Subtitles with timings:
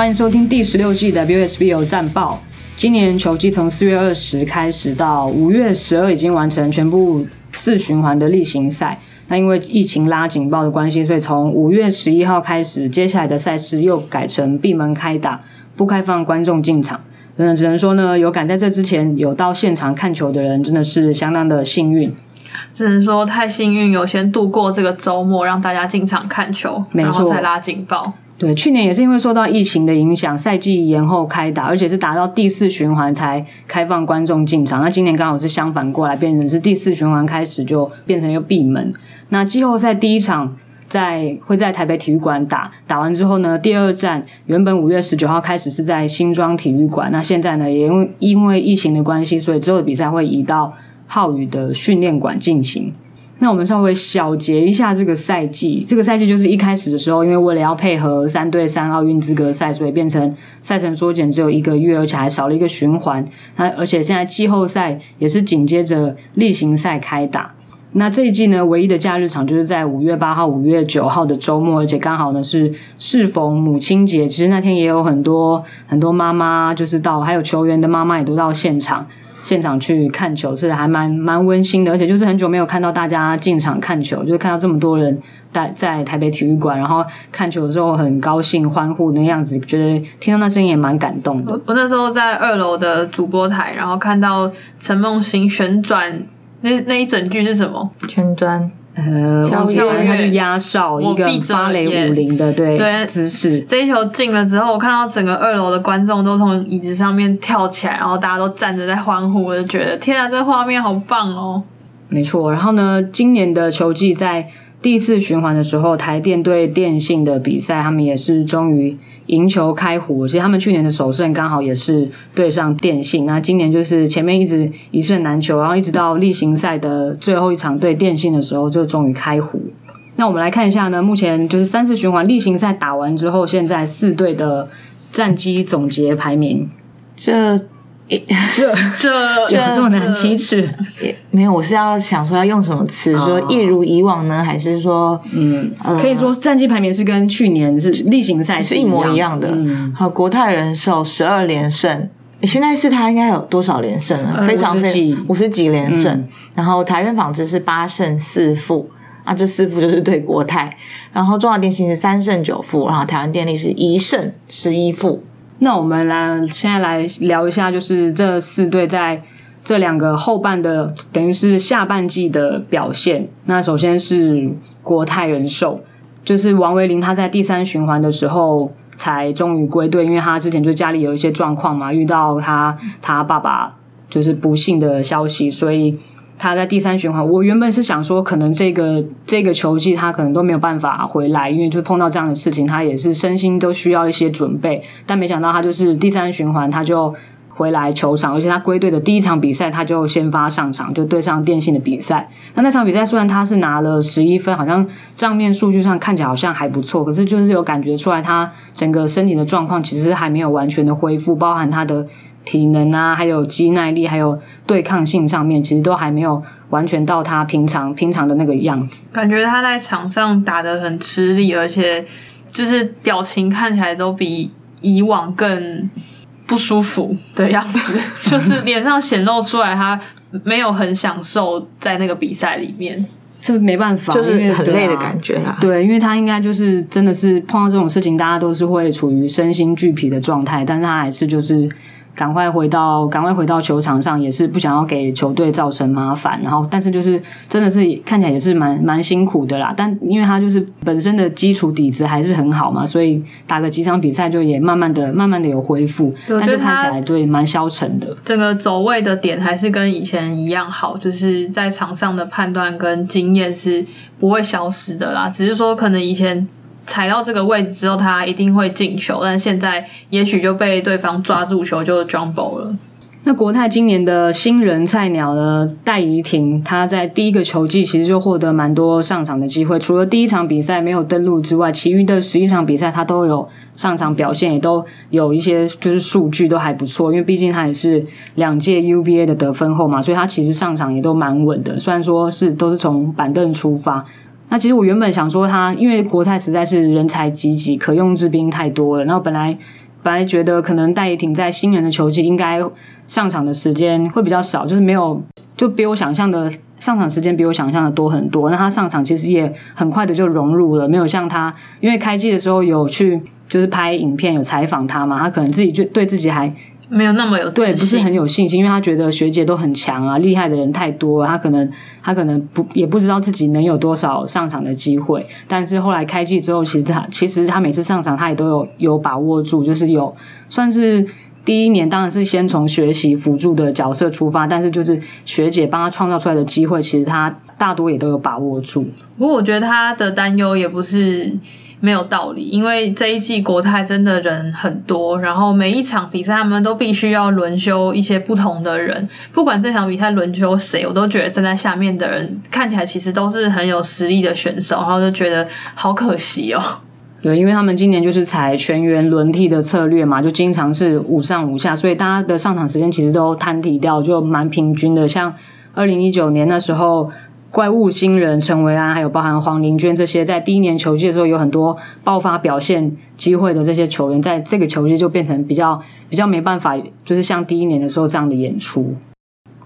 [0.00, 2.40] 欢迎收听第十六季的 WSBO 战报。
[2.74, 8.98] 今年球季从四月二十开始到五月十二，已经完成全部四循环的例行赛。
[9.28, 15.38] 那因为疫情拉警报的关系，所以从五月十一号开始，接下来的赛事又改成闭门开打，
[15.76, 16.98] 不开放观众进场。
[17.36, 22.10] 嗯，只能说呢，有赶在这之前有到现场看球的人，真的是相当的幸运。
[22.72, 28.14] 只能说太幸运，有先度过这个周末，让大家进场看球，然后才拉警报。
[28.40, 34.80] 对，去年也是因为受到疫情的影响，赛季延后开打，而且是打到第四循环才开放观众进场。
[34.80, 38.94] 那今年刚好是相反过来，变成是第四循环开始就变成又闭门。
[39.28, 40.56] 那季后赛第一场
[40.88, 50.72] 在会在台北体育馆打，打完之后呢，第二站原本五月十九号开始是在新庄体育馆，那现在呢也因为因为疫情的关系，所以之后的比赛会移到
[51.06, 52.90] 浩宇的训练馆进行。
[53.42, 55.82] 那我们稍微小结一下这个赛季。
[55.86, 63.26] 这个赛季就是一开始的时候，因为为了要配合三对三奥运资格赛，所以变成赛程缩减只有一个月，而且还少了一个循环。
[63.56, 67.54] 那而且现在季后赛也是紧接着例行赛开打。
[67.92, 74.28] 那这一季呢，唯一的假日场就是在五月八号、五月九号的周末，而且刚好呢是适逢母亲节。
[74.28, 79.06] 其实那天也有很多很多妈妈，就是到还有球员的妈妈也都到现场。
[79.42, 85.18] 现场去看球是还蛮蛮温馨的，而且就是很久没有看到大家进场看球，就是看到这么多人
[85.52, 91.60] 在在台北体育馆，然后看球的时候很高兴欢呼那样子，觉得听到那声音也蛮感动的。
[91.66, 96.22] 我那时候在二楼的主播台，然后看到陈梦欣旋转
[96.60, 97.90] 那那一整句是什么？
[98.08, 98.70] 旋转。
[99.06, 103.60] 呃，跳跃，他就压哨一个芭蕾舞林的对对姿势。
[103.60, 111.62] 这一球进了之后，我看到整个二楼的观众都从椅子上面跳起来，然后大家都站着在欢呼，我就觉得天啊，这画面好棒哦！
[112.08, 114.48] 没错，然后呢，今年的球季在。
[114.82, 118.96] 第一次循环的时候，台电对电信的比赛，他们也是终于
[119.30, 120.26] 赢球开胡。
[120.26, 129.60] 其实他们去年的首胜刚好也是对上电信，那今年就是前面一直一胜难求，然后一直到例行赛的最后一场对电信的时候，就终于开胡。
[130.16, 134.68] 那我们来看一下呢，目前就是三次循环例行赛打完之后，现在四队的
[135.10, 136.68] 战绩总结排名。
[137.16, 137.58] 这。
[138.52, 140.68] 这这这么难启齿？
[141.30, 149.56] 没有，我是要想说要用什么词，说一如以往呢，还是说嗯，可以说战绩排名是跟去年是例行赛是一模一样的。
[149.94, 152.08] 好，国泰人寿十二连胜，
[152.42, 154.42] 现在是他应该有多少连胜了？
[154.44, 156.26] 非常非五十几连胜。
[156.56, 158.90] 然后台人纺织是八胜四负，
[159.22, 160.76] 啊，这四负就是对国泰。
[161.12, 165.22] 然后中华电信是三胜九负，然后台湾电力是一胜十一负。
[165.60, 169.22] 那我们来现在来聊一下，就是这四队在
[169.64, 173.28] 这两个后半的，等于是下半季的表现。
[173.44, 174.50] 那首先是
[174.82, 175.80] 国泰人寿，
[176.24, 183.72] 就是王维林他在第三循环的时候才终于归队，因为他之前就家里有一些状况嘛，遇到他他爸爸
[184.08, 185.98] 就是不幸的消息，所以。
[186.42, 194.82] 他在第三循环，我原本是想说，可能这个这个球季他可能都没有办法回来，因为就碰到这样的事情，他也是身心都需要一些准备。
[195.04, 197.14] 但没想到他就是第三循环他就
[197.50, 202.30] 回来球场，而且他归队的第一场比赛他就先发上场，就对上电信的比赛。
[202.54, 212.06] 那那场比赛虽然他是拿了十一分，好像账面数据上看起来好像还不错，可是就是有感觉出来他整个身体的状况其实还没有完全的恢复，包含他的。
[212.44, 219.06] 体能啊，还有肌耐力，还有对抗性上面，其实都还没有完全到他平常平常的那个样子。
[219.12, 222.04] 感觉他在场上打的很吃力，而且
[222.52, 225.88] 就是表情看起来都比以往更
[226.46, 230.00] 不舒服的样子，就是脸上显露出来他
[230.42, 233.04] 没有很享受在那个比赛里面。
[233.40, 235.56] 这没办法，就是很累的感觉啦。
[235.60, 241.68] 对，因为他应该就是真的是碰到这种事情，大家都是会处于身心俱疲的状态，但是他还是就是。
[242.14, 246.40] 赶快回到，赶快回到球场上，也是不想要给球队造成麻烦。
[246.42, 249.72] 然后，但是就是真的是看起来也是蛮蛮辛苦的啦。
[249.76, 256.12] 但因为他就是本身的基础底子还是很好嘛，所以打个几场比赛就也慢慢的、慢慢的有恢复。
[256.28, 258.16] 但是看起来对蛮消沉的。
[258.24, 263.84] 整个走位的点还是跟以前一样好，就是在场上的判断跟经验是
[264.18, 265.28] 不会消失的啦。
[265.28, 266.46] 只是说可能以前。
[266.90, 272.74] 踩到这个位置之后，他一定会进球，但现在也许就被对方抓住球就 jumbo 了。
[273.22, 275.70] 那国泰今年的新人菜鸟呢？
[275.84, 287.12] 戴怡婷，他在第一个球季其实就获得蛮多上场的机会，除了第一场比赛没有登陆之外，其余的十一场比赛他都有上场表现，也都有一些就是数据都还不错。
[287.12, 288.04] 因为毕竟他也是
[288.34, 291.78] 两届 UBA 的得分后嘛，所以他其实上场也都蛮稳的。
[291.78, 294.02] 虽然说是都是从板凳出发。
[294.50, 299.04] 那其实我原本想说他，因为国泰实在是人才济济，可用之兵太多了。
[299.04, 299.56] 然后本来
[300.02, 302.60] 本来觉得可能戴怡婷在新人的球季应该
[303.06, 305.22] 上场的时间会比较少，就是没有
[305.56, 308.50] 就比我想象的上场时间比我想象的多很多。
[308.50, 316.52] 那他上场其实也很快的就融入了，没有像他因为开机的时候有去就是拍影片有采访他嘛，他可能自己就对自己还。
[316.92, 321.70] 没有那么有对，不是很有信心，因为他觉得学姐都很强啊，厉害的人太多了，他可能
[322.02, 325.24] 他可能不也不知道自己能有多少上场的机会。
[325.46, 330.12] 但是后来开季之后，其实他其实他每次上场他也都有有把握住，就是有
[330.48, 331.06] 算是
[331.44, 338.88] 第一年当然是先从学习辅助的角色出发，但是就是学姐帮他创造出来的机会，其实他大多也都有把握住。
[339.16, 341.38] 不过我觉得他的担忧也不是。
[341.82, 349.08] 没有道理，因为这一季国泰真的人很多，然后每一场比赛他们都必须要轮休一些不同的人。
[349.32, 356.62] 不管这场比赛轮休谁，我都觉得站在下面的人看起来其实都是很有实力的选手，然后就觉得好可惜哦。
[357.22, 365.08] 对，因为他们今年就是采全员轮替的策略嘛，就经常是五上五下，所以大家的上场时间其实都摊体掉，就蛮平均的。
[365.08, 365.34] 像
[365.74, 367.10] 二零一九年那时候。
[367.50, 375.76] 怪物新人陈维安，还有包含黄玲娟这些，在第一年球季的时候有很多爆发表现机会的这些球员，在这个球季就变成比较
[376.08, 378.94] 比较没办法，就是像第一年的时候这样的演出。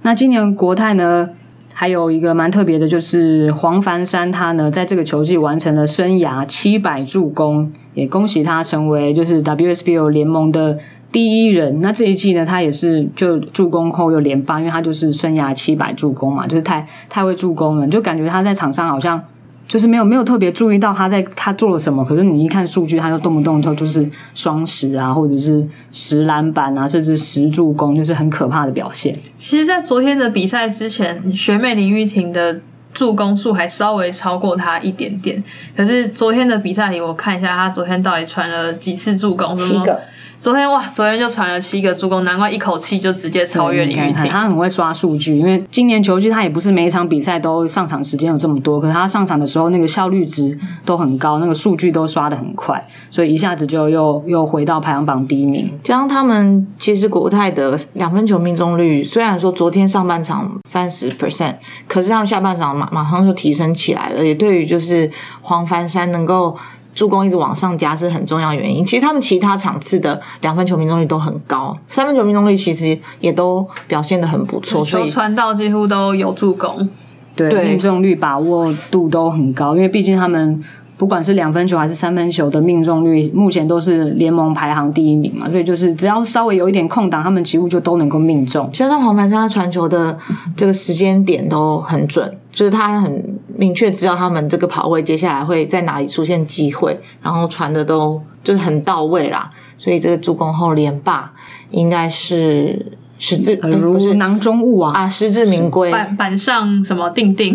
[0.00, 1.28] 那今年国泰呢，
[1.74, 10.78] 还有一个蛮特别的，就是黄凡山，他呢在这个球季完成了生涯七百助攻，也恭喜他成为就是 WSBO 联盟的。
[11.14, 19.22] 第一人，那这一季呢，他也是就助攻后又连发，因为他就是生涯七百助攻嘛，就是太太会助攻了，就感觉他在场上好像
[19.68, 29.16] 就是没有没有特别注意到他在他做了什么，可是你一看数据，他就动不动就就是双十啊，或者是十篮板啊，甚至十助攻，就是很可怕的表现。
[29.38, 32.60] 其实，在昨天的比赛之前，学妹林玉婷的
[32.92, 35.40] 助攻数还稍微超过他一点点，
[35.76, 40.00] 可是昨天的比赛里，我看一下他昨天到底传了几次助攻，七个。
[40.44, 44.28] 昨天哇，昨天就传了七个助攻，难怪一口气就直接超越林玉婷。
[44.28, 52.78] 他很会刷数据，因为今年球季他也不是每一场比赛都上场时间有这么多，可是他上场的时候那个效率值都很高，那个数据都刷的很快，
[53.10, 55.72] 所以一下子就又又回到排行榜第一名。
[55.82, 61.54] 加上他们其实国泰的两分球命中率，虽然说昨天上半场三十 percent，
[61.88, 65.10] 可是他们下半场马马上就提升起来了，也对于就是
[65.40, 66.54] 黄帆山能够。
[66.94, 68.84] 助攻一直往上加是很重要原因。
[68.84, 76.88] 其实他们其他场次的两分球命中率都很高，三分球命中率其实也都表现的很不错，所以传到几乎都有助攻。
[77.36, 80.62] 对，命中率把握度都很高，因为毕竟他们。
[80.96, 88.70] 不管是两分球还是三分球的命中率，目前都是联盟排行第一名嘛，所以就是只要稍微有一点空档，他们几乎就都能够命中。
[88.72, 90.16] 加上黄盘山他传球的
[90.56, 99.50] 这个时间点都很准，就是他很明确知道他们这个跑位接下来会在哪里出现机会，然后传的都就是很到位啦。
[99.76, 101.32] 所以这个助攻后连霸
[101.70, 105.90] 应该是实至如囊中物啊啊，实至名归。
[105.90, 107.54] 板板上什么定定。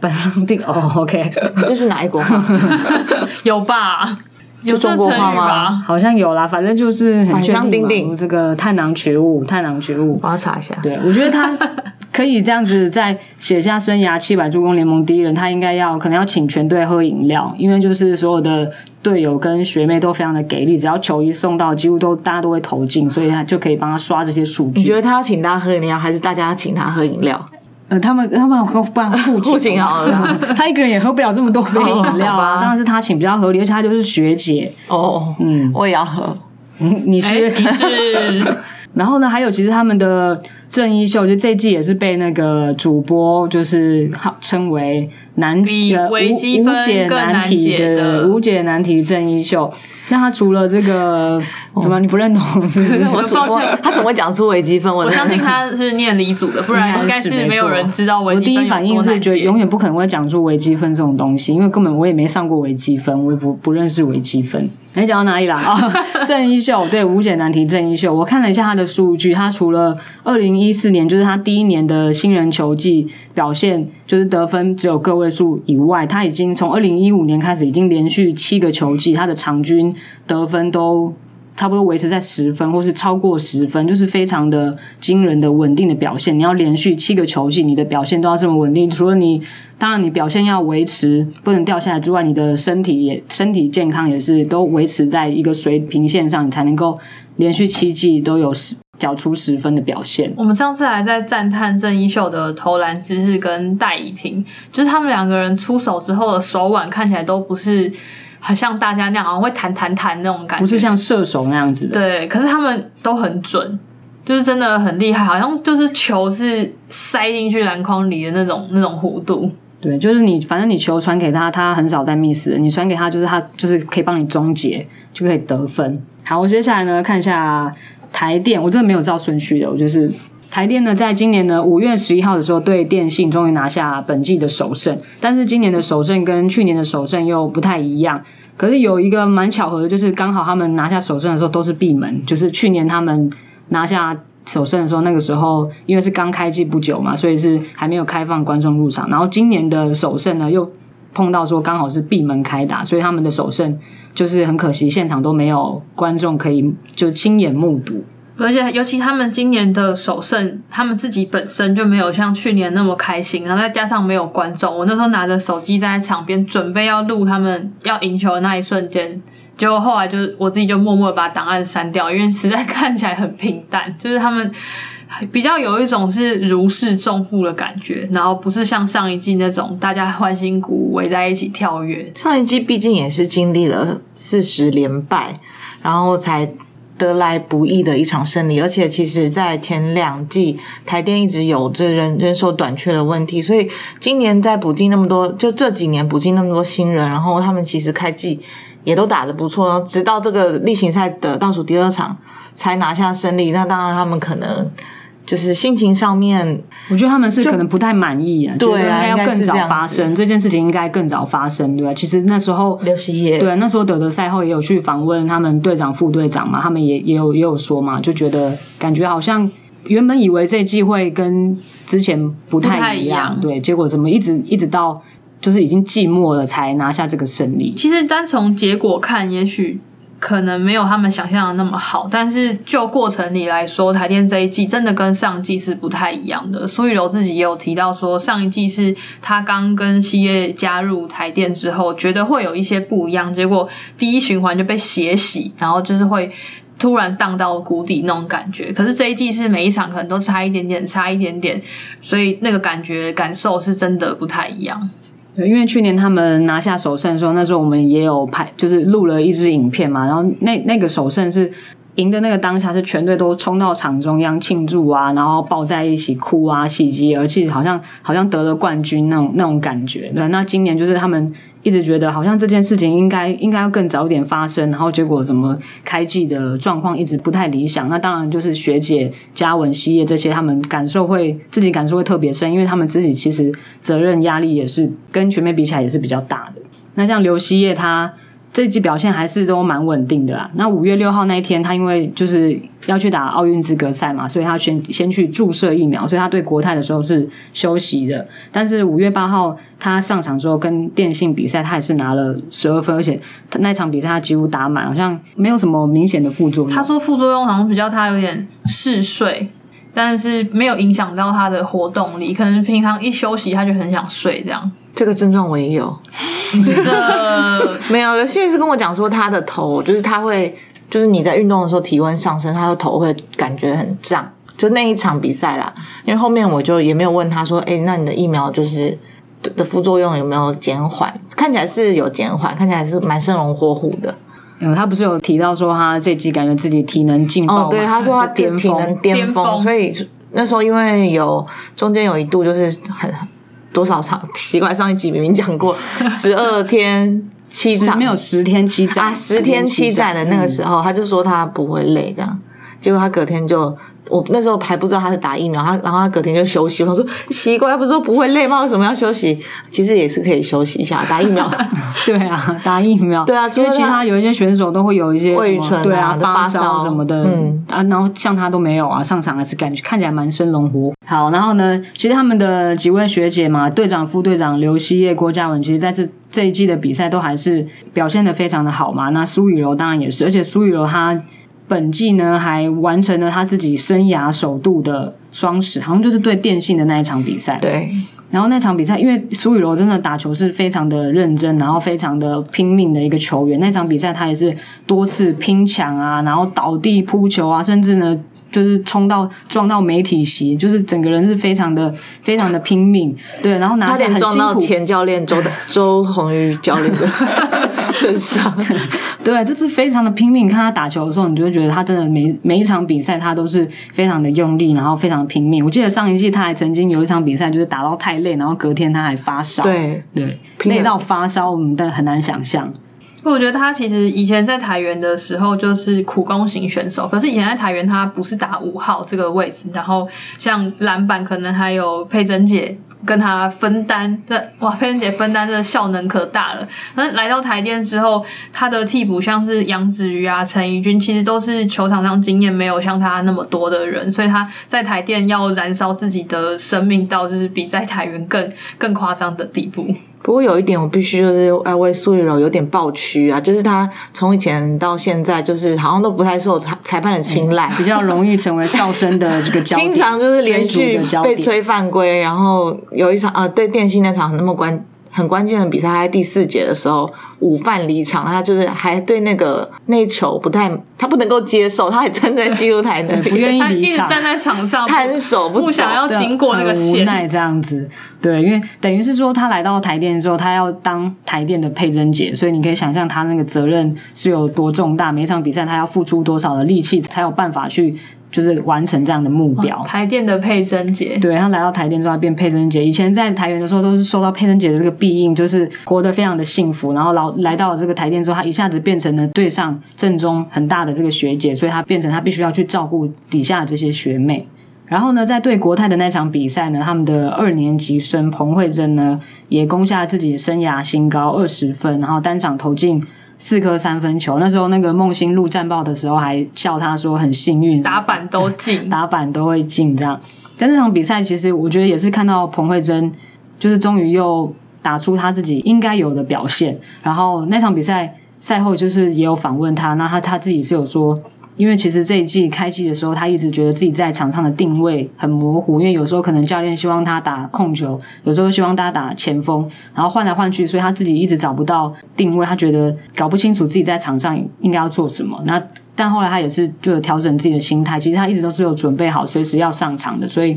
[0.00, 1.32] 板上定哦，OK，
[1.66, 2.44] 这是哪一国话？
[3.42, 4.16] 有吧？
[4.62, 5.82] 有中国话吗？
[5.84, 10.20] 好像有啦，反正就是板上钉钉这个探囊取物，探囊取物。
[10.22, 10.74] 我要查一下。
[10.82, 11.56] 对，我觉得他
[12.18, 18.68] 可以这样子在写下生涯七百助攻联盟第一人，他应该要可能要请全队喝饮料，因为就是所有的
[19.00, 24.80] 队友跟学妹都非常的给力，只要球一送到，几乎都大家都会投进，所以他就可以帮他刷这些数据。
[24.80, 27.40] 你觉得他要请大家喝饮料，还是大家要请他喝饮料？
[27.86, 36.36] 呃，他们他们喝不然互请好了， 他一个人也喝不了这么多杯饮料啊，当然是他请比较合理，而且他就是学姐哦，嗯，我也要喝，
[36.80, 38.56] 嗯，你是你是，
[38.98, 49.72] 然后呢，还有其实他们的郑一秀，就这季也是被那个主播就是称为难题无无解难题的无解难题郑一秀。
[50.08, 51.40] 那他除了这个，
[51.80, 52.68] 怎么你不认同？
[52.68, 53.04] 是不是？
[53.14, 54.92] 我抱歉，他怎么会讲出微积分？
[54.92, 58.54] 我相信他是念理组的，不然应该是没有人知道微积分。
[58.54, 64.68] 我第一反应是觉得永远不可能会讲出微积分这种东西，因为根本我也没上过微积分，我也不不认识微积分。
[65.00, 65.76] 你讲到哪里了啊？
[66.26, 79.94] 郑一秀对无解难题，郑一秀，我看了一下他的数据，他除了二零一四年就是他第一年的新人球季表现，就是得分只有个位数以外，他已经从二零一五年开始，已经连续七个球季，他的场均。
[80.26, 81.14] 得分都
[81.56, 86.38] 差不多维持在十分，或是超过十分，就是非常的惊人的稳定的表现。
[86.38, 88.88] 你要连续七个球季，你的表现都要这么稳定。
[88.90, 89.40] 除了你，
[89.78, 96.98] 当然你表现要维持，不能掉下来之外，你的身体也身体健康也是都维持在一个水平线上，你才能够
[97.36, 100.32] 连续七季都有十缴出十分的表现。
[100.36, 107.92] 我们上次还在赞叹郑一秀的投篮姿势跟戴怡婷，就是他们两个人出手之后的手腕看起来都不是。
[108.40, 111.94] 好像大家那样，好像会弹弹弹那种感觉，不是像射手那样子的。
[111.94, 113.76] 对，可是他们都很准，
[114.24, 119.50] 就是真的很厉害，好像就是球是塞进去篮筐里的那种那种弧度。
[119.80, 122.48] 对，就是你，反正你球传给他，他很少在 miss。
[122.58, 126.02] 你传给他，就是他就是可以帮你终结，就可以得分。
[126.24, 127.72] 好，我接下来呢看一下
[128.12, 130.10] 台电，我真的没有照顺序的，我就是
[130.50, 134.98] 台电呢，在今年呢五月十一号的时候，对电信终于拿下本季的首胜。
[135.20, 138.20] 但是今年的首胜跟去年的首胜又不太一样。
[138.56, 143.30] 可是有一个蛮巧合的，就是刚好他们拿下首胜的时候都是闭门，就是去年他们
[143.68, 144.18] 拿下。
[144.48, 149.08] 首胜的时候，那个时候因为是刚开机不久嘛，所以是还没有开放观众入场。
[149.10, 150.68] 然后今年的首胜呢，又
[151.12, 153.78] 碰到说刚好是闭门开打，所以他们的首胜
[154.14, 158.02] 就是很可惜，现场都没有观众可以就亲眼目睹。
[158.38, 169.20] 而且尤其他们今年的首胜，他们自己本身就没有像去年那么开心，然后再加上没有观众，我那时候拿着手机站在场边准备要录他们要赢球的那一瞬间。
[169.58, 174.48] 结果后来就是我自己就默默把档案删掉，因为实在看起来很平淡， 就是他们
[175.32, 182.12] 比较有一种是如释重负的感觉，然后不是像上一季那种大家欢欣鼓舞围在一起跳跃。
[182.14, 185.34] 上一季毕竟也是经历了四十连败，
[185.82, 186.48] 然后才
[186.96, 198.38] 得来不易的一场胜利，而且其实在前两季台电一直有这人人手短缺的问题，所以今年在补进那么多，就这几年补进那么多新人，然后他们其实开季。
[198.84, 202.16] 也都打得不错，直到这个例行赛的倒数第二场
[202.54, 203.50] 才拿下胜利。
[203.50, 204.70] 那当然，他们可能
[205.26, 211.92] 就是心情上面，我觉得他们是可能不太满意啊，对啊，应该要更早发生这件事情，应该更早发生，对吧？
[211.92, 219.50] 其实那时候刘希业，对，那时候德德赛后也有去访问他们队长、副队长嘛，他们也也有也有说嘛，就觉得感觉好像
[219.84, 221.54] 原本以为这季会跟
[221.84, 224.94] 之前不太一样，对，结果怎么一直一直到。
[225.40, 227.72] 就是已经寂寞了，才拿下这个胜利。
[227.74, 229.80] 其实单从结果看，也许
[230.18, 232.08] 可能没有他们想象的那么好。
[232.10, 236.66] 但是就过程里来说，台电这一季真的跟上季是不太一样的。
[236.66, 243.32] 苏雨柔自己也有提到说，上一季是他刚跟西叶加入台电之后，觉得会有一些不一样。
[243.32, 246.28] 结果第一循环就被血洗，然后就是会
[246.80, 248.72] 突然荡到谷底那种感觉。
[248.72, 251.62] 可是这一季是每一场可能都差一点点，差一点点，
[252.02, 254.90] 所以那个感觉感受是真的不太一样。
[255.46, 260.06] 因为去年他们拿下首胜的时候，那时候我们也有拍，就是录了一支影片嘛。
[260.06, 261.50] 然后那那个首胜是
[261.98, 270.10] 赢的那个当下，是全队都冲到场中央庆祝啊，然后抱在一起哭啊，喜极而泣，好像好像得了冠军那种那种感觉。
[270.14, 271.32] 对，那今年就是他们。
[271.64, 277.88] 一直觉得好像这件事情应该应该要更早一点发生，然后结果怎么开季的状况一直不太理想。
[277.88, 286.62] 那当然就是学姐嘉文、西叶这些，他们感受会自己感受会特别深，因为他们自己其实责任压力也是跟全妹比起来也是比较大的。
[286.94, 288.14] 那像刘希叶他。
[288.52, 290.50] 这一季表现还是都蛮稳定的啦。
[290.54, 298.24] 那五月六号那一天，他因为就是要去打奥运资格赛嘛，所以他先先去注射疫苗，所以他对国泰的时候是休息的。
[298.50, 306.74] 但是五月八号他上场之后跟电信比赛，他也是拿了十二分，而且他那场比赛他几乎打满，好像没有什么明显的副作用。
[306.74, 309.50] 他说副作用好像比较他有点嗜睡，
[309.94, 314.72] 但是没有影响到他的活动力，可能平常一休息他就很想睡这样。
[314.94, 315.96] 这个症状我也有。
[317.90, 318.26] 没有了。
[318.26, 320.56] 现在是跟我讲说，他的头就是他会，
[320.90, 324.30] 就是你在运动的时候体温上升，他的头会感觉很胀。
[324.56, 325.72] 就那一场比赛啦，
[326.04, 328.98] 因为后面我就也没有问他说，哎，那你的疫苗就是
[329.42, 331.12] 的副作用有没有减缓？
[331.36, 334.12] 看起来是有减缓，看起来是蛮生龙活虎的。
[334.58, 339.94] 嗯，他不是有提到说他这季感觉自己体能进步哦，对，他说他体能巅峰，所以
[340.32, 343.14] 那时候因为有中间有一度就是很。
[343.72, 344.20] 多少场？
[344.34, 345.76] 奇怪，上一集明明讲过
[346.14, 352.38] 十二天七场，没有十天七战啊，十天七站的那个时候，他就说他不会累，这样，
[352.80, 353.76] 结果他隔天就。
[354.08, 356.82] 我那时候还不知道他是打疫苗，他然后他隔天就休息。
[356.84, 358.62] 我说奇怪，他不是说不会累吗？
[358.62, 359.38] 为什么要休息？
[359.70, 361.50] 其实也是可以休息一下，打疫苗。
[362.06, 363.24] 对啊，打疫苗。
[363.24, 370.92] 对啊，因为其他有一些选手都会有一些胃唇对啊发烧什么的，嗯啊，然后像他都没有啊，上场还是感觉看起来蛮生龙活。
[371.06, 379.10] 好，然后呢，其实他们的几位学姐嘛，队长、副队长刘希叶、郭嘉文，其实在这这一季的比赛都还是表现的非常的好嘛。
[379.10, 381.20] 那苏雨柔当然也是，而且苏雨柔她。
[381.68, 387.58] 本季呢，还完成了他自己生涯首度的双十，好像就是对电信的那一场比赛。
[387.60, 387.90] 对，
[388.30, 393.60] 然后那场比赛，因为苏雨柔真的打球是非常的认真，然后非常的拼命的一个球员。
[393.60, 394.52] 那场比赛他也是
[394.86, 398.18] 多次拼抢啊，然后倒地扑球啊，甚至呢
[398.50, 404.60] 就是冲到撞到媒体席，就是整个人是非常的非常的拼命，对，然后拿下很辛苦。
[404.60, 407.08] 前教练周的周鸿宇教练的
[407.92, 408.52] 身上，
[409.24, 410.48] 对，就是非常的拼命。
[410.48, 415.64] 看他打球的时候，你就会觉得他真的每每一场比赛他都是非常的用力，然后非常拼命。
[415.64, 422.72] 我记得上一季他还曾经有一场比赛，就是打到太累，然后隔天他还发烧，对对，累到发烧，我们都很难想象。
[423.28, 430.08] 我觉得他其实以前在台元的时候就是苦攻型选手，可是以前在台元他不是打五号这个位置，然后
[430.38, 432.78] 像篮板可能还有佩珍姐。
[433.04, 436.68] 跟他分担，这哇，佩珍姐分担的效能可大了。
[436.96, 449.86] 那来到台电之后，他的替补像是杨子瑜啊、陈怡君，其实都是球场上经验没有像他那么多的人，所以他在台电要燃烧自己的生命到就是比在台元更更夸张的地步。
[450.22, 464.84] 不过有一点，我必须就是要为苏玉柔有点抱屈啊，就是他从以前到现在，就是好像都不太受裁裁判的青睐，比较容易成为哨声的这个焦点， 经常就是连续被吹犯规，然后有一场呃，对电信那场那么关。
[465.10, 467.10] 很关键的比赛，他在第四节的时候
[467.40, 477.88] 午饭离场，他就是还对那个那球不太，他不能够接受，他还站在 记录台那不愿意离场，站在场上摊手不想要经过那个线，无奈这样子。
[478.20, 487.96] 对，因为等于是说他来到台电之后，他要当台电的佩珍姐，所以你可以想象他那个责任是有多重大，每场比赛他要付出多少的力气，才有办法去。
[488.30, 489.82] 就是完成这样的目标。
[489.84, 492.84] 台电的佩珍姐，对她来到台电之后变佩珍姐。
[492.84, 496.92] 以前在台园的时候都是受到佩珍姐的这个庇应，就是活得非常的幸福。
[496.92, 504.46] 然后老来到了这个台电之后，她一下子变成了队上正中很大的这个学姐，所以她变成她必须要去照顾底下的这些学妹。
[504.86, 513.02] 然后呢，在对国泰的那场比赛呢，他们的二年级生彭慧珍呢也攻下自己的生涯新高二十分，然后单场投进。
[513.38, 520.20] 四颗三分球，那时候那个梦欣录战报的时候还笑他说很幸运，打板都进，打板都会进这样。
[520.56, 523.12] 在那场比赛，其实我觉得也是看到彭慧珍，
[523.58, 526.78] 就是终于又打出他自己应该有的表现。
[527.02, 531.18] 然后那场比赛赛后就是也有访问他，那他他自己是有说。
[531.58, 535.80] 因为其实这一季开季的时候，他一直觉得自己在场上的定位很模糊。
[535.80, 542.46] 因为有时候可能教练希望他打控球，有时候希望他打前锋，然后换来换去，所以他自己一直找不到定位。
[542.46, 545.42] 他觉得搞不清楚自己在场上应该要做什么。
[545.44, 545.60] 那
[545.96, 550.28] 但后来他也是就调整自己的心态，其实他一直都是有准备好随时要上场的。
[550.28, 550.56] 所以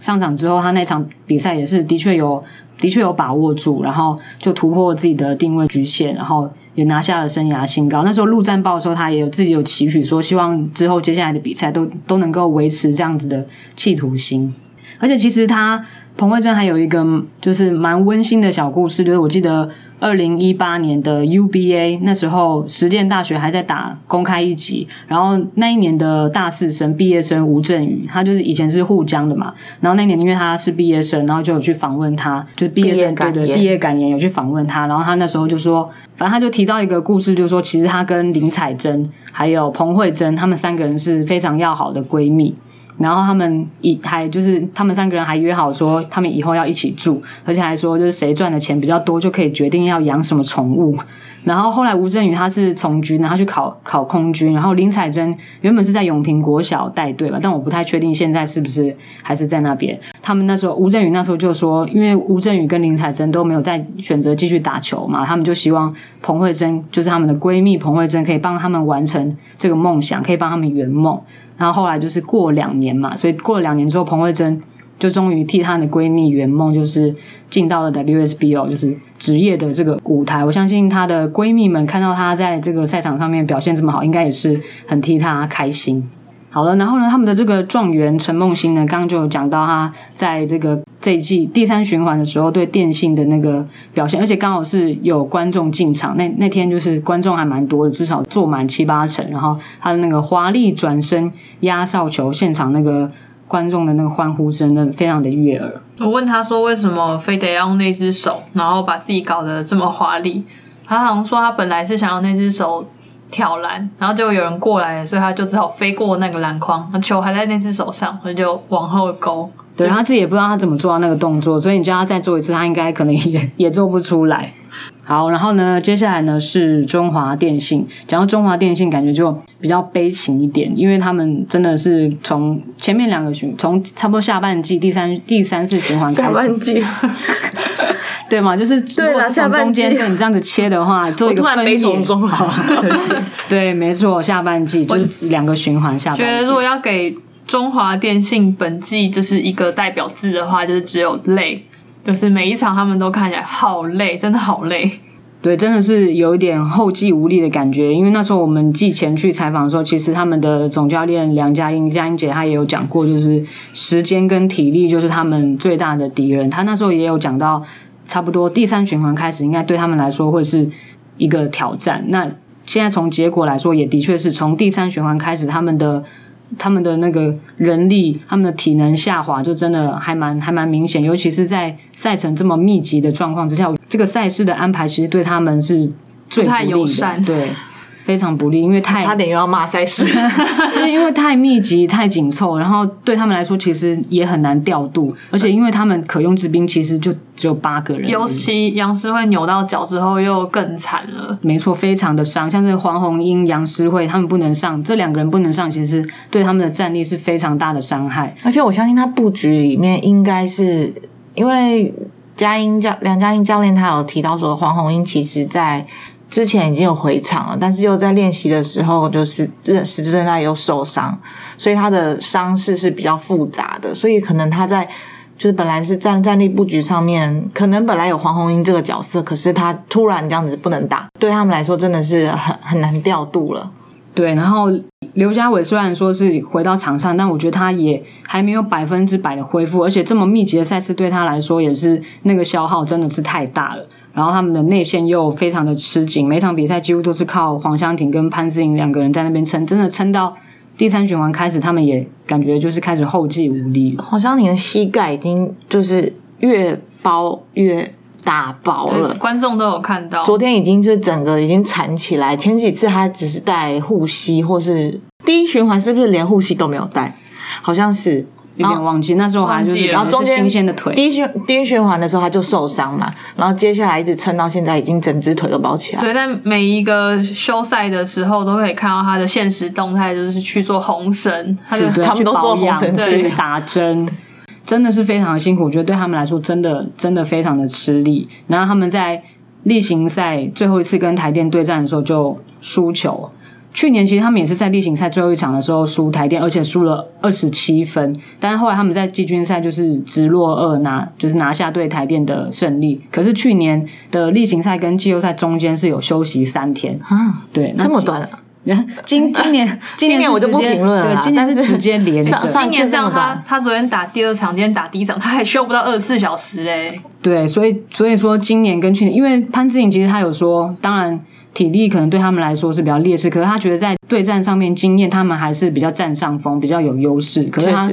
[0.00, 2.42] 上场之后，他那场比赛也是的确有
[2.78, 6.50] 的确有把握住，然后就突破自己的定位局限，然后。
[6.74, 8.02] 也拿下了生涯新高。
[8.04, 14.54] 那时候陆战报的时候，他也有自己有期许，说希望之后接下来的比赛都都能够维持这样子的企图心。
[14.98, 15.84] 而且其实他
[16.16, 17.04] 彭慧珍还有一个
[17.40, 19.68] 就是蛮温馨的小故事，就是我记得。
[20.02, 42.52] 二零一八年的 UBA 那时候，实践大学还在打公开一级，然后那一年的大四生毕业生吴振宇，他就是以前是沪江的嘛，然后那年因为他是毕业生，然后就有去访问他，就毕业生对对毕业感言有去访问他，然后他那时候就说，反正他就提到一个故事，就是说其实他跟林彩珍还有彭慧珍他们三个人是非常要好的闺蜜。
[42.98, 50.96] 然后他们以还就是他们三个人还约好说，他们以后要一起住，而且还说就是谁赚的钱比较多，就可以决定要养什么宠物。
[51.44, 54.52] 然后后来吴镇宇他是从军，然后去考考空军。
[54.54, 59.98] 然后林彩珍原本是在永平国小带队吧，但我不太确定现在是不是还是在那边。
[60.22, 71.20] 他们那时候吴镇宇那时候就说，因为吴镇宇跟林彩珍都没有再选择继续打球嘛，他们就希望彭慧珍就是他们的闺蜜彭慧珍可以帮他们完成这个梦想，可以帮他们圆梦。
[71.56, 74.60] 然后后来就是过两年嘛，所以过了两年之后，彭慧珍
[74.98, 77.14] 就终于替她的闺蜜圆梦，就是
[77.50, 80.44] 进到了 WSBO，就是职业的这个舞台。
[80.44, 86.08] 我相信她的闺蜜们看到她在这个赛场上面表现这么好，应该也是很替她开心。
[86.54, 99.26] 好了，然后呢，他们的这个状元陈梦欣呢，刚刚就有讲到他在这个这一季第三循环的时候对电信的那个表现，而且刚好是有观众进场，那那天就是观众还蛮多的，至少坐满七八成。
[99.30, 103.08] 然后他的那个华丽转身压哨球，现场那个
[103.48, 105.80] 观众的那个欢呼声，真的非常的悦耳。
[106.00, 110.44] 我问他说，为什么非得要用那只手，然后把自己搞得这么华丽？
[110.84, 112.86] 他好像说他本来是想要那只手。
[113.32, 119.50] 挑篮，然后就有人过来，所以他就只好飞过那个篮筐，球还在那只手上，他就往后勾。
[119.74, 124.52] 对，他自己也不知道他怎么做到那个动作，所以你叫他再做一次，他应该可能也 也做不出来。
[125.12, 127.86] 好，然后呢，接下来呢是中华电信。
[128.06, 136.22] 讲到中华电信，感觉就比较悲情一点，因为他们真的是从前面两个循，从差不多下半季第三第三次循环开始。
[136.22, 136.82] 下半季。
[138.30, 141.78] 对嘛，就是如果是从中间对你这样子切的话，做一个分野。
[143.50, 145.92] 对，没错，下半季就是两个循环。
[146.00, 147.14] 下半季觉得如果要给
[147.46, 151.62] 中华电信本季就是一个代表字的话，就是只有累，
[152.04, 154.90] 就是每一场他们都看起来好累，真的好累。
[155.40, 157.92] 对，真的是有一点后继无力的感觉。
[157.92, 166.48] 因为那时候我们季前去采访的时候，其实他们的总教练梁佳音、佳音姐她也有讲过，就是时间跟体力就是他们最大的敌人。
[166.48, 167.60] 她那时候也有讲到，
[168.06, 170.68] 差不多第三循环开始，应该对他们来说会是
[171.16, 172.04] 一个挑战。
[172.08, 172.28] 那
[172.64, 176.04] 现在从结果来说，也的确是从第三循环开始，他们的。
[176.58, 181.02] 他们的那个人力，他们的体能下滑，就真的还蛮还蛮明显。
[181.02, 185.90] 尤其是在赛程这么密集的状况之下，这个赛事的安排其实对他们是
[186.28, 187.24] 最不利的。
[187.26, 187.50] 对。
[188.04, 190.04] 非常不利，因为太差点又要骂赛事，
[190.74, 201.38] 就是因为太密集、太紧凑，然后对他们来说其实也很难调度，而且因为他们可用之兵其实就只有八个人，尤其杨诗慧扭到脚之后又更惨了。
[201.42, 208.34] 没错，非常的伤，像是黄红英、杨诗慧他们不能上，这两个人不能上，其实对他们的战力是非常大的伤害。
[208.42, 210.92] 而且我相信他布局里面应该是
[211.34, 211.94] 因为
[212.34, 215.86] 佳音教梁佳音教练他有提到说黄红英其实在。
[216.32, 219.48] 之前已经有回场了，但是又在练习的时候，就是
[219.84, 221.20] 十字韧带又受伤，
[221.58, 224.88] 所以他的伤势是比较复杂的，所以可能他在
[225.36, 233.70] 就是本来是战战力布局上面，可能本来有黄红英这个角色，可是他突然这样子不能打，对他们来说真的是很很难调度了。
[234.14, 234.68] 对，然后
[235.12, 243.86] 刘家伟虽然说是回到场上，但我觉得他也还没有百分之百的恢复，而且这么密集的赛事对他来说也是那个消耗真的是太大了。
[244.12, 250.32] 然后他们的内线又非常的吃紧，每场比赛几乎都是靠黄湘婷跟潘思颖两个人在那边撑，真的撑到
[250.76, 253.96] 第三循环开始，他们也感觉就是开始后继无力。
[253.96, 260.22] 黄湘婷的膝盖已经就是越包越打薄了，观众都有看到。
[260.24, 267.16] 昨天已经是整个已经缠起来，前几次他只是带护膝，或是第一循环是不是连护膝都没有带？
[267.62, 268.26] 好像是。
[268.56, 276.02] 有点忘记，那时候还就是然后中间新鲜的腿，第一循第一循环的时候他就受伤嘛，然后接下来一直撑到现在，已经整只腿都包起来。
[276.02, 284.08] 对，但每一个休赛的时候都可以看到他的现实动态，就是去做红绳，他就他们都做红绳去打针，
[284.66, 285.64] 真的是非常的辛苦。
[285.64, 288.28] 我觉得对他们来说，真的真的非常的吃力。
[288.48, 289.22] 然后他们在
[289.62, 293.30] 例行赛最后一次跟台电对战的时候就输球。
[293.74, 298.14] 去年其实他们也是在例行赛最后一场的时候输台电，而且输了二十七分。
[298.38, 303.00] 但是后来他们在季军赛就是直落二拿，就是拿下对台电的胜利。
[303.10, 308.28] 可是去年的例行赛跟季后赛中间是有休息三天啊，对，这么短。
[309.04, 312.36] 今 今年 今年我就不评论了，今年是 直接连着。
[312.46, 317.00] 今年这样，他他昨天打第二场，今天打第一场，他还休不到二十四小时嘞。
[317.20, 321.18] 对，所以所以说今年跟去年，因为潘志颖其实他有说，当然。
[321.54, 327.42] 体力可能对他们来说是比较劣势，可是他觉得在对战上面经验，他们还是比较占上风，比较有优势。
[327.44, 327.90] 可是他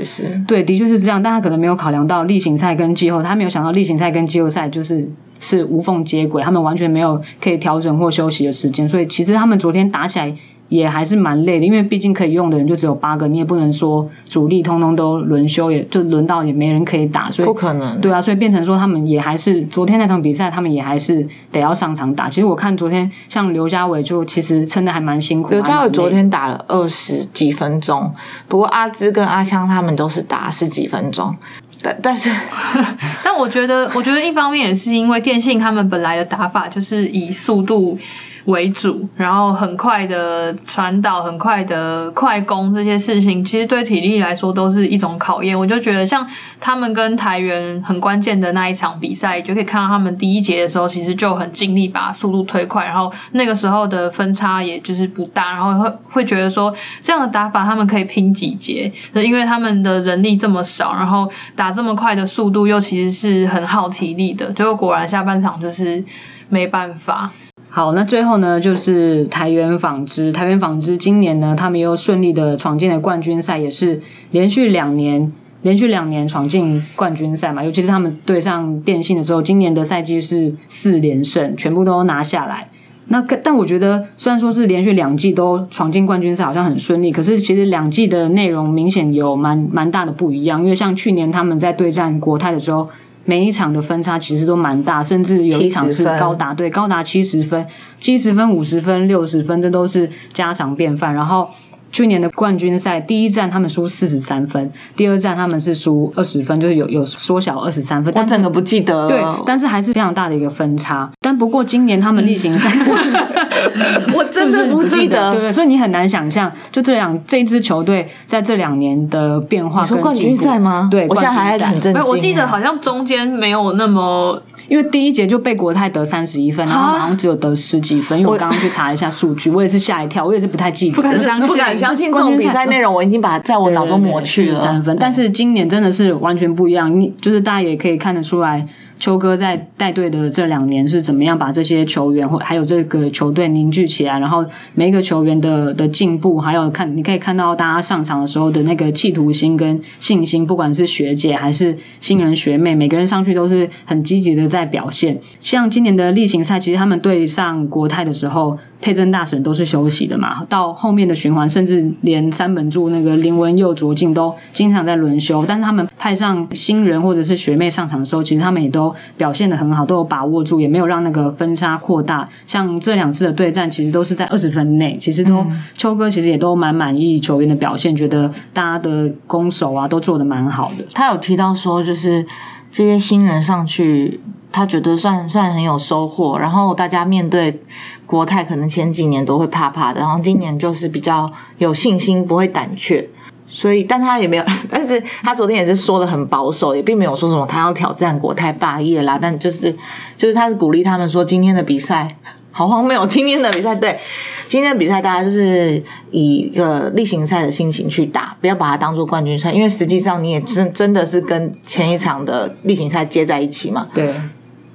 [0.48, 10.36] 对，的确是这样，但他可能没有考量到例行赛跟季后，他没有想到例行赛跟季后赛就是是无缝接轨，他们完全没有可以调整或休息的时间，所以其实他们昨天打起来。
[10.70, 18.00] 也还是蛮累的，因为毕竟可以用的人就只有八个，你也不能说主力通通都轮休，也就轮到也没人可以打，所以不可能。
[18.00, 22.30] 对啊，所以变成说他们也还是昨天那场比赛，他们也还是得要上场打。
[22.30, 25.50] 其实我看昨天像刘家伟就其实撑的还蛮辛苦。
[25.50, 28.12] 刘家伟昨天打了二十几分钟，
[28.48, 31.36] 不过阿芝跟阿香他们都是打十几分钟，
[31.82, 32.30] 但但是
[33.26, 37.98] 但我觉得，我觉得一方面也是因为电信他们本来的打法就是以速度。
[38.50, 45.58] 为主，然后很快的传导，很快的快攻，这些事情其实对体力来说都是一种考验。
[45.58, 46.28] 我就觉得，像
[46.60, 66.04] 他们跟台元很关键的那一场比赛，就可以看到他们第一节的时候，其实就很尽力把速度推快，然后那个时候的分差也就是不大，然后会会觉得说这样的打法他们可以拼几节，因为他们的人力这么少，然后打这么快的速度又其实是很耗体力的，结果果然下半场就是
[66.50, 67.30] 没办法。
[67.72, 70.34] 好，那最后呢，就是台元纺织。
[70.34, 74.02] 台元纺织今年呢，他们又顺利的闯进了冠军赛，也是
[74.32, 77.64] 连续两年，连续两年闯进冠军赛嘛。
[77.64, 82.66] 尤其是他们对上电信的时候，今年的赛季是四连胜，全部都拿下来。
[83.10, 90.64] 那但我觉得，虽然说是连续两季都闯进冠军赛，好像很顺利，可是其实两季的内容明显有蛮蛮大的不一样。
[90.64, 92.90] 因为像去年他们在对战国泰的时候。
[93.26, 97.66] 每一场的分差其实都蛮大，甚至有一场是高达对高达七十分、
[98.00, 101.14] 七十分、五十分、六十分，这都是家常便饭。
[101.14, 101.48] 然后
[101.92, 108.14] 去年的冠军赛第一站他们输四十三分，第二站他们是输二十分，就是有有缩小二十三分。
[108.16, 111.10] 我整个不记得了对，但是还是非常大的一个分差。
[111.20, 112.96] 但不过今年他们例行赛，我
[114.32, 115.52] 真的不记得，对不对？
[115.52, 119.84] 所以你很难想象，就这两这支球队在这两年的变化。
[119.84, 120.88] 说冠军赛吗？
[120.92, 122.04] 对，我现在还很震惊。
[122.06, 128.20] 我记得好像中间没有那么，因为第一节就被国泰得三十一分，然后好像只有得十几分。
[128.20, 134.96] 因为我刚刚去查一下数据，我也是吓一跳，我也是不太记得，不敢相信，不敢相信这种比赛内容，我已经把在我脑中抹去了三分。
[135.00, 138.66] 但是今年真的是完全不一样，你就是大家也可以看得出来。
[139.00, 144.20] 秋哥在带队的这两年是怎么样把这些球员或还有这个球队凝聚起来？
[144.20, 155.18] 然后每一个球员的的进步，还有看你可以看到大家上场的时候的那个企图心跟信心，不管是学姐还是新人学妹，每个人上去都是很积极的在表现。
[155.40, 158.58] 像今年的例行赛，其实他们对上国泰的时候。
[158.82, 165.46] 佩珍大神都是休息的嘛，到后面的循环，甚至连三本柱那个林文佑、卓敬都经常在轮休。
[165.46, 172.28] 但是他们派上新人或者是学妹上场的时候，其实他们也都表现的很好，都有把握住，也没有让那个分差扩大。
[172.48, 174.98] 像这两次的对战，其实都是在二十分内。
[174.98, 180.86] 其实都秋哥其实也都蛮满意球员的表现，觉得大家的攻守啊都做的蛮好的。
[180.94, 182.26] 他有提到说，就是
[182.72, 184.22] 这些新人上去。
[184.52, 187.62] 他觉得算算很有收获，然后大家面对
[188.06, 193.08] 国泰，可能前几年都会怕怕的，然后今年就是比较有信心，不会胆怯。
[193.52, 199.18] 所以，但他也没有， 但是他昨天也是说的很保守，也并没有说什么他要挑战国泰霸业啦。
[199.20, 199.76] 但就是，
[200.16, 202.16] 就是他是鼓励他们说，今天的比赛
[202.52, 204.00] 好荒谬，今天的比赛对，
[204.48, 213.88] 今天的比赛大家就是以一个例行赛的心情去打，不要把它当做冠军赛，因为实际上你也真真的是跟前一场的例行赛接在一起嘛。
[213.96, 214.14] 对。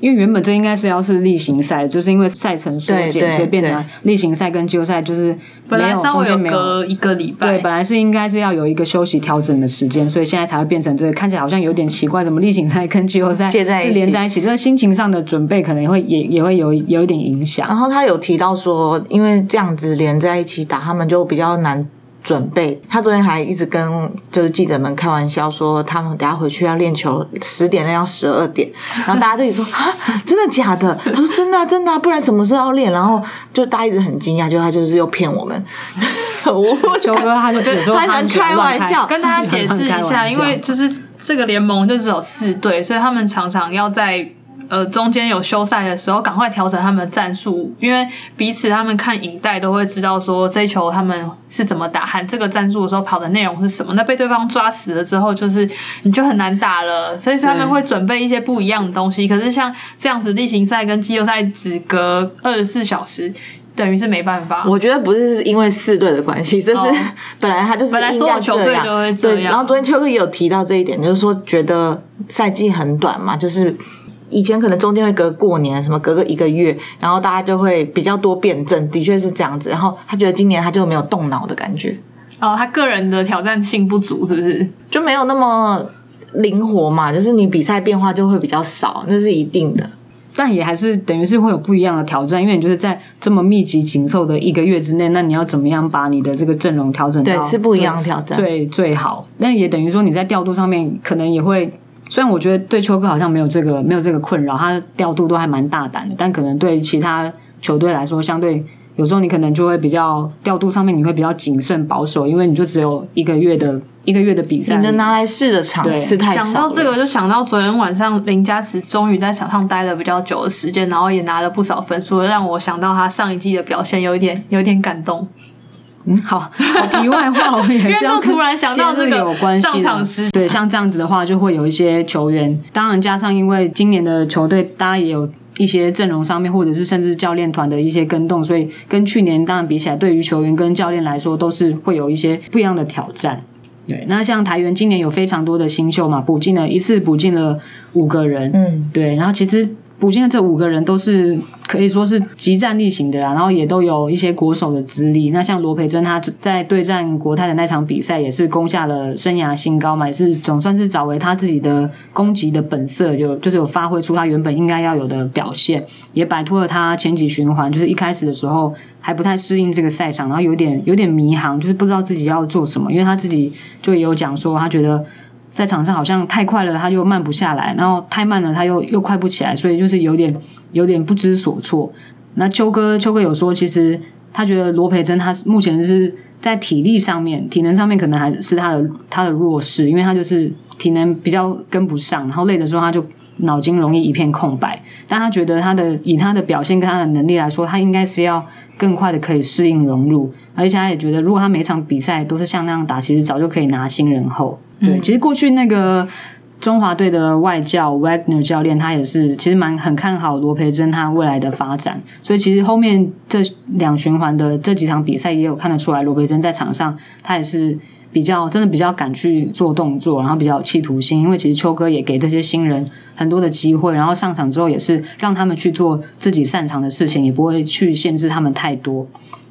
[0.05, 5.35] 因为原本这应该是要是例行赛，就是因为赛程缩减，所以变成例行赛跟季后赛就是
[5.67, 14.43] 本来稍微有隔一个礼拜，对，本来是应该是要有一个休息调整的时间，所以现在才会变成这个，看起来好像有点奇怪，怎么例行赛跟季后赛是连在一起？
[14.43, 17.67] 这个心情上的准备可能会也也会有有一点影响。
[17.67, 21.88] 然后他有提到说，因为这样子连在一起打，他们就比较难。
[22.24, 28.66] 准备，他昨天还一直跟就是记者们开玩笑说，他们等下回去要练球，十点练到十二点，
[29.06, 29.92] 然后大家都说啊，
[30.24, 30.98] 真的假的？
[31.04, 32.90] 他说真的真的，不然什么时候要练？
[32.90, 35.64] 然后就大家一直很惊讶，就他就是又骗我们。
[36.42, 37.60] 球哥他就
[37.94, 44.26] 他很开玩笑，跟大家解释一下，因为就是这个联盟就只有四队，所以他们常常要在。
[44.68, 53.94] 呃，中间有休赛的时候，赶快调整他们的战术，因为彼此他们看影带都会知道说这一球他们是怎么打，喊这个战术的时候跑的内容是什么。
[53.94, 55.68] 那被对方抓死了之后，就是
[56.03, 57.16] 你就很难打了。
[57.18, 59.29] 所以说他们会准备一些不一样的东西。
[59.29, 63.33] 可是像这样子例行赛跟季后赛只隔二十四小时，
[63.77, 64.64] 等于是没办法。
[64.66, 66.83] 我觉得不是是因为四队的关系，这是
[67.40, 69.53] 本来他就是本来所有球队都会这样。
[69.53, 73.77] 然后昨天秋哥也有提到这一点，就是说觉得赛季很短嘛，就是。
[74.35, 79.70] 以前可能中间会隔过年，什么隔个一个月，然后大家就会比较多辩证，的确是这样子。
[79.70, 81.97] 然后他觉得今年他就没有动脑的感觉，
[82.40, 84.68] 哦，他个人的挑战性不足，是不是？
[84.90, 85.87] 就没有那么
[86.33, 87.12] 灵活嘛？
[87.12, 89.88] 就是你比赛变化就会比较少，那是一定的。
[90.35, 99.23] 但也还是等于是会有不一样的挑战，因为你就是在这么密集紧凑的一个月之内，那你要怎么样把你的这个阵容调整到是不一样的挑战，最最好？
[99.38, 101.73] 那也等于说你在调度上面可能也会。
[102.09, 108.64] 虽然我觉得对秋哥好像没有这个没有这个困扰，他调度都还蛮大胆的，但可能对其他球队来说，相对
[108.97, 116.43] 有时候你可能就会比较调度上面你会比较谨慎保守，因为你就只有一个月的一个月的比赛，你能拿来试的场次太少。
[116.45, 125.27] 讲到这个，就想到昨天晚上林佳慈终于在场上待了比较久的时间，然后也拿了不少分数，让我想到他上一季的表现，有一点有一点感动。
[126.07, 126.51] 嗯，好，
[126.90, 143.43] 题外话，我也是要突然想到这个有关系上场时，对，像这样子的话，就会有一些球员，当然加上因为今年的球队，大家也有一些阵容上面，或者是甚至教练团的一些跟动，所以跟去年当然比起来，对于球员跟教练来说，都是会有一些不一样的挑战。
[143.88, 147.59] 对，那像台元今年有非常多的新秀嘛，补进了一次补进了
[147.95, 149.67] 五个人，嗯，对，然后其实。
[149.98, 155.30] 补进的这五个人都是可以说是极战力型的啦，然后也都有一些国手的资历。
[155.30, 175.04] 那像罗培珍，他在对战国泰的那场比赛也是攻下了生涯新高嘛，也是总算是找回他自己的攻击的本色，就就是有发挥出他原本应该要有的表现，也摆脱了他前几循环就是一开始的时候还不太适应这个赛场，然后有点有点迷航，就是不知道自己要做什么，因为他自己就也有讲说，他觉得。
[175.55, 180.37] 在场上好像太快了，他又慢不下来；然后太慢了，他又又快不起来，所以就是有点
[180.73, 181.90] 有点不知所措。
[182.35, 183.99] 那秋哥秋哥有说，其实
[184.33, 194.77] 他觉得罗培珍他目前是在体力上面、体能上面可能还是他的他的弱势，因为他就是体能比较跟不上，然后累的时候他就脑筋容易一片空白。
[195.07, 198.45] 但他觉得他的以他的表现跟他的能力来说，他应该是要
[198.77, 204.59] 更快的可以适应融入，而且他也觉得，如果他每场比赛都是像那样打，其实早就可以拿新人后。
[204.85, 206.07] 对，其实过去那个
[206.61, 213.40] 中华队的外教 Wagner 教练，他也是其实蛮很看好罗培珍他未来的发展，所以其实后面这
[213.75, 217.79] 两循环的这几场比赛也有看得出来，罗培珍在场上他也是。
[218.14, 229.05] 比较真的比较敢去做动作，然后比较有企图心，因为其实秋哥也给这些新人很多的机会，然后上场之后也是让他们去做自己擅长的事情，也不会去限制他们太多。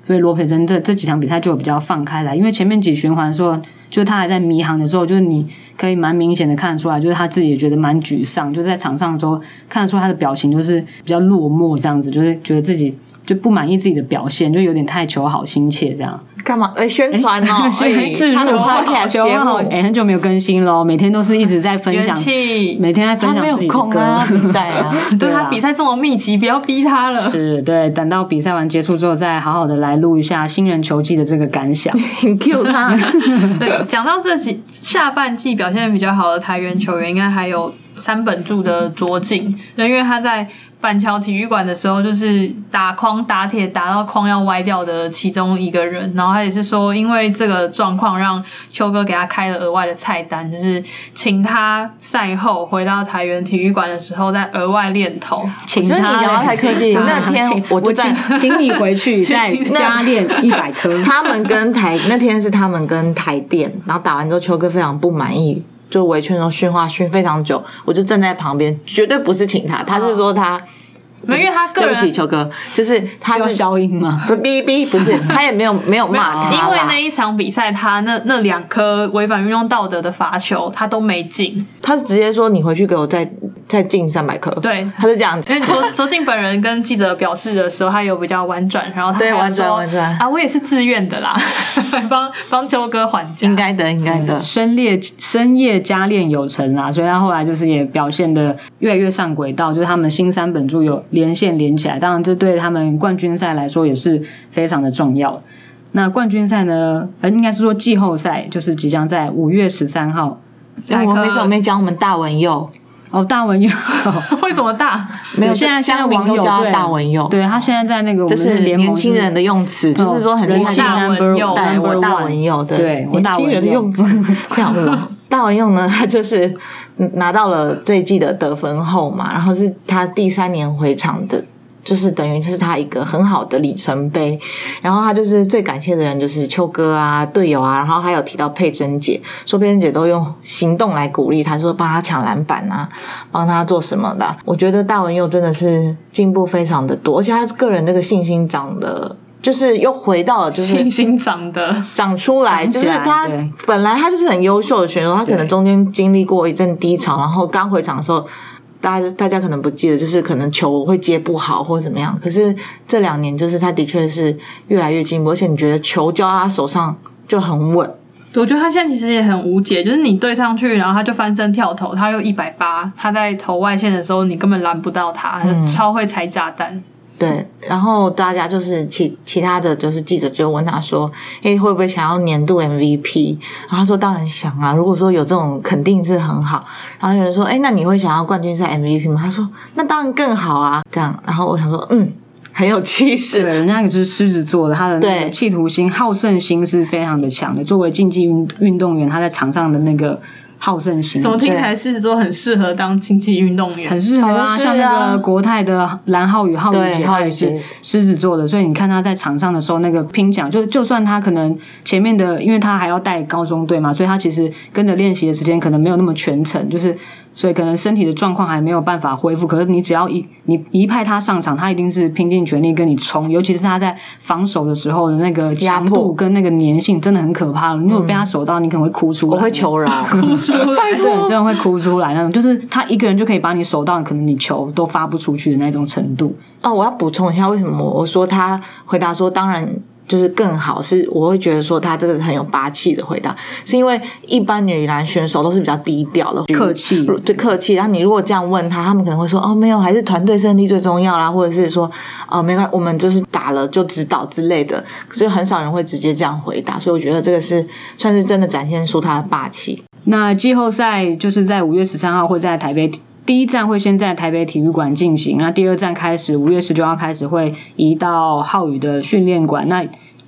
[0.08, 3.60] 所以罗培珍这这几场比赛就比较放开来，因为前面几循环的时候，
[3.94, 5.46] 就他还在迷航的时候，就是你
[5.78, 16.20] 可以蛮明显的看得出来，就是他自己也觉得蛮沮丧，就在场上的时候看得出他的表情就是比较落寞这样子，就是觉得自己就不满意自己的表现，就有点太求好心切这样。
[16.44, 16.74] 干嘛？
[16.76, 17.70] 哎，宣传哦，
[18.36, 22.16] 他的 podcast 节目，哎，很久没有更新喽，每天都是一直在分享，
[22.80, 24.20] 每天在分享自己的歌。
[24.30, 27.20] 比赛啊， 对他比赛这么密集，不要逼他了。
[27.32, 31.96] 是对，等到比赛完结束之后，再好好的来录一下新人球季的这个感想。
[32.40, 32.96] Q 他，
[33.60, 40.48] 对，讲到这几下半季表现比较好的台员球员，应该还有三本柱的卓进，因为他在。
[40.84, 50.84] 板桥体育馆的时候，就是打框打铁打到框要歪掉的其中一个人，然后他也是说，因为这个状况让秋哥给他开了额外的菜单，就是
[51.16, 55.50] 请他赛后回到台原体育馆的时候再额外练头。
[55.66, 60.92] 请他太客气，那天 我就在，请你回去再加练一百颗。
[61.06, 65.64] 他们跟台那天是他们跟台电，然后打完之后，秋哥非常不满意。
[65.94, 70.60] 就围圈中训话训非常久，我就站在旁边，绝对不是请他，他是说他。
[71.26, 74.22] 没，因为他个人对不起，球哥，就是他是消音吗？
[74.28, 76.52] 不哔哔，不是， 他也没有没有骂他。
[76.52, 81.66] 因为那一场比赛，他那那两颗违反运动道德的罚球，他都没进。
[81.82, 83.24] 他是直接说：“你回去给我再
[83.68, 85.54] 再进三百颗。”对，他是这样子。
[85.54, 91.36] 因为卓卓 进本人跟记者表示的时候，他有比较婉转，然后他婉转婉转啊，我也是自愿的啦，
[92.10, 94.40] 帮帮秋哥还价，应该的，应该的。
[94.40, 101.04] 深夜深夜加练有成啦，所以他后来就是也表现的越来越上轨道，就是他们新三本柱有。
[101.10, 104.22] 连线连起来，当然这对他们冠军赛来说也是
[104.52, 105.40] 非常的重要。
[105.92, 107.08] 那冠军赛呢？
[107.22, 110.40] 呃，应该是说季后赛，就是即将在五月十三号。
[110.90, 112.68] 我没怎么没讲我们大文佑
[113.14, 113.70] 哦，大文佑
[114.42, 115.08] 为什么大？
[115.38, 124.04] 没有，现在现在网友叫大文佑，对他现在在那个这是年轻人的用词，就是说很人气 number one，我大文佑，对，年轻人的用词
[124.50, 124.92] 这样子。
[125.30, 126.52] 大文佑呢，他就是
[127.14, 131.44] 拿到了这一季的得分后嘛，然后是他第三年回场的。
[131.84, 134.40] 就是等于是他一个很好的里程碑，
[134.82, 142.88] 然后他就是最感谢的人就是秋哥啊队友啊，然后还有提到佩珍姐，说佩珍姐都用行动来鼓励他，说帮他抢篮板啊，
[143.32, 144.36] 帮他做什么的。
[144.46, 153.28] 我觉得大文佑真的是进步非常的多，而且他个人那个信心长的，就是又回到了就是信心长的长出来，就是他
[153.68, 158.26] 本来他就是很优秀的选手，他可能中间经历过一阵低潮，然后刚回场的时候。
[158.84, 162.20] 大家大家可能不记得，就是可能球会接不好或者怎么样。
[162.22, 162.54] 可是
[162.86, 166.94] 这两年，就是他的确是越来越进步，而且你觉得球交他手上
[167.26, 167.90] 就很稳。
[168.36, 176.84] 我觉得他现在其实也很无解，就是你对上去，然后他就翻身跳投，他又一百八，他在投外线的时候，你根本拦不到他，就超会拆炸弹。
[177.18, 181.10] 对，然后大家就是其其他的就是记者就问他说
[181.44, 183.38] ：“诶，会不会想要年度 MVP？”
[183.70, 186.66] 然后他说：“当然想啊，如果说有这种肯定是很好。”
[187.00, 192.12] 然后有人说：“诶，那你会想要冠军赛 MVP 吗？”他说：“那当然更好啊。”这样，然后我想说：“嗯，
[192.52, 197.64] 很有气势。”人家也是狮子座的，他的那个企图心、好胜心是非常的强的。
[197.64, 200.20] 作为竞技运运动员，他在场上的那个。
[200.66, 203.92] 好胜心，怎么听起来狮子座很适合当竞技运动员？
[203.92, 216.98] 很适合啊，像那个国泰的蓝浩宇、浩宇姐，他也是狮子座的，所以你看他在场上的时候，那个拼抢，就就算他可能前面的，因为他还要带高中队嘛，所以他其实跟着练习的时间可能没有那么全程，就是。
[217.34, 227.74] 所以可能身体的状况还没有办法恢复，可是你只要一你一派他上场，他一定是拼尽全力跟你冲，尤其是他在防守的时候的那个强度跟那个粘性真的很可怕。
[227.76, 232.32] 如果被他守到，你可能会哭出来，我会求饶， 哭出来， 对，真的会哭出来那种。
[232.32, 236.36] 就是他一个人就可以把你守到，可能你球都发不出去的那种程度。
[236.62, 239.68] 哦，我要补充一下，为什么我说他回答说，当然。
[240.14, 243.36] 就是更好，是我会觉得说他这个是很有霸气的回答，
[243.66, 247.74] 是因为一般女篮选手都是比较低调的，客气，对客气。
[247.74, 251.90] 然后你如果这样问他，他们可能会说哦没有，还是团队胜利最重要啦，或者是说
[252.30, 256.78] 哦没关我们就是打了就知道之类的，所以很少人会直接这样回答。
[256.78, 259.82] 所以我觉得这个是算是真的展现出他的霸气。
[260.04, 262.92] 那季后赛就是在五月十三号会在台北
[263.26, 269.82] 第一站会先在台北体育馆进行，那第二站开始五月十九号开始会移到浩宇的训练馆，那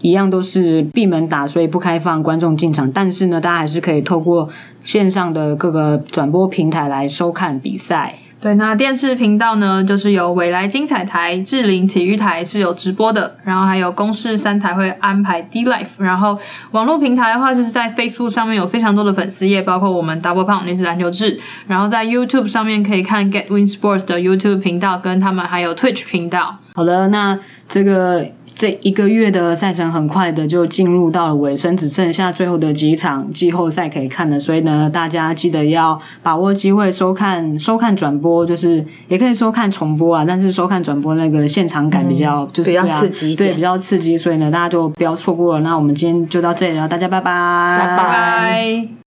[0.05, 4.47] 一样都是闭门打，所以不开放观众进场，但是呢，大家还是可以透过
[4.83, 8.13] 线上的各个转播平台来收看比赛。
[8.39, 16.37] 对，那电视频道呢，就是有未来精彩台、智林体育台是有直播的，然后还有公视三台会安排 D Life，然后
[16.69, 26.57] 网络平台的话，就是在 Facebook 上面有非常多的粉丝页，包括我们 Double Pound 女子篮球志，然后在 YouTube 上面可以看 Get Win Sports 的 YouTube 频道，跟他们还有 Twitch 频道。
[26.75, 27.35] 好的，那
[27.67, 28.23] 这个。
[28.55, 45.59] 这一个月的赛程很快的就进入到了尾声，只剩下最后的几场季后赛可以看了，所以呢，大家记得要把握机会收看收看转播，就是也可以收看重播啊，但是收看转播那个现场感比较就是比较刺激，对，比较刺激，所以呢，大家就不要错过了。
[45.59, 49.04] 那我们今天就到这里了，大家拜拜，拜拜。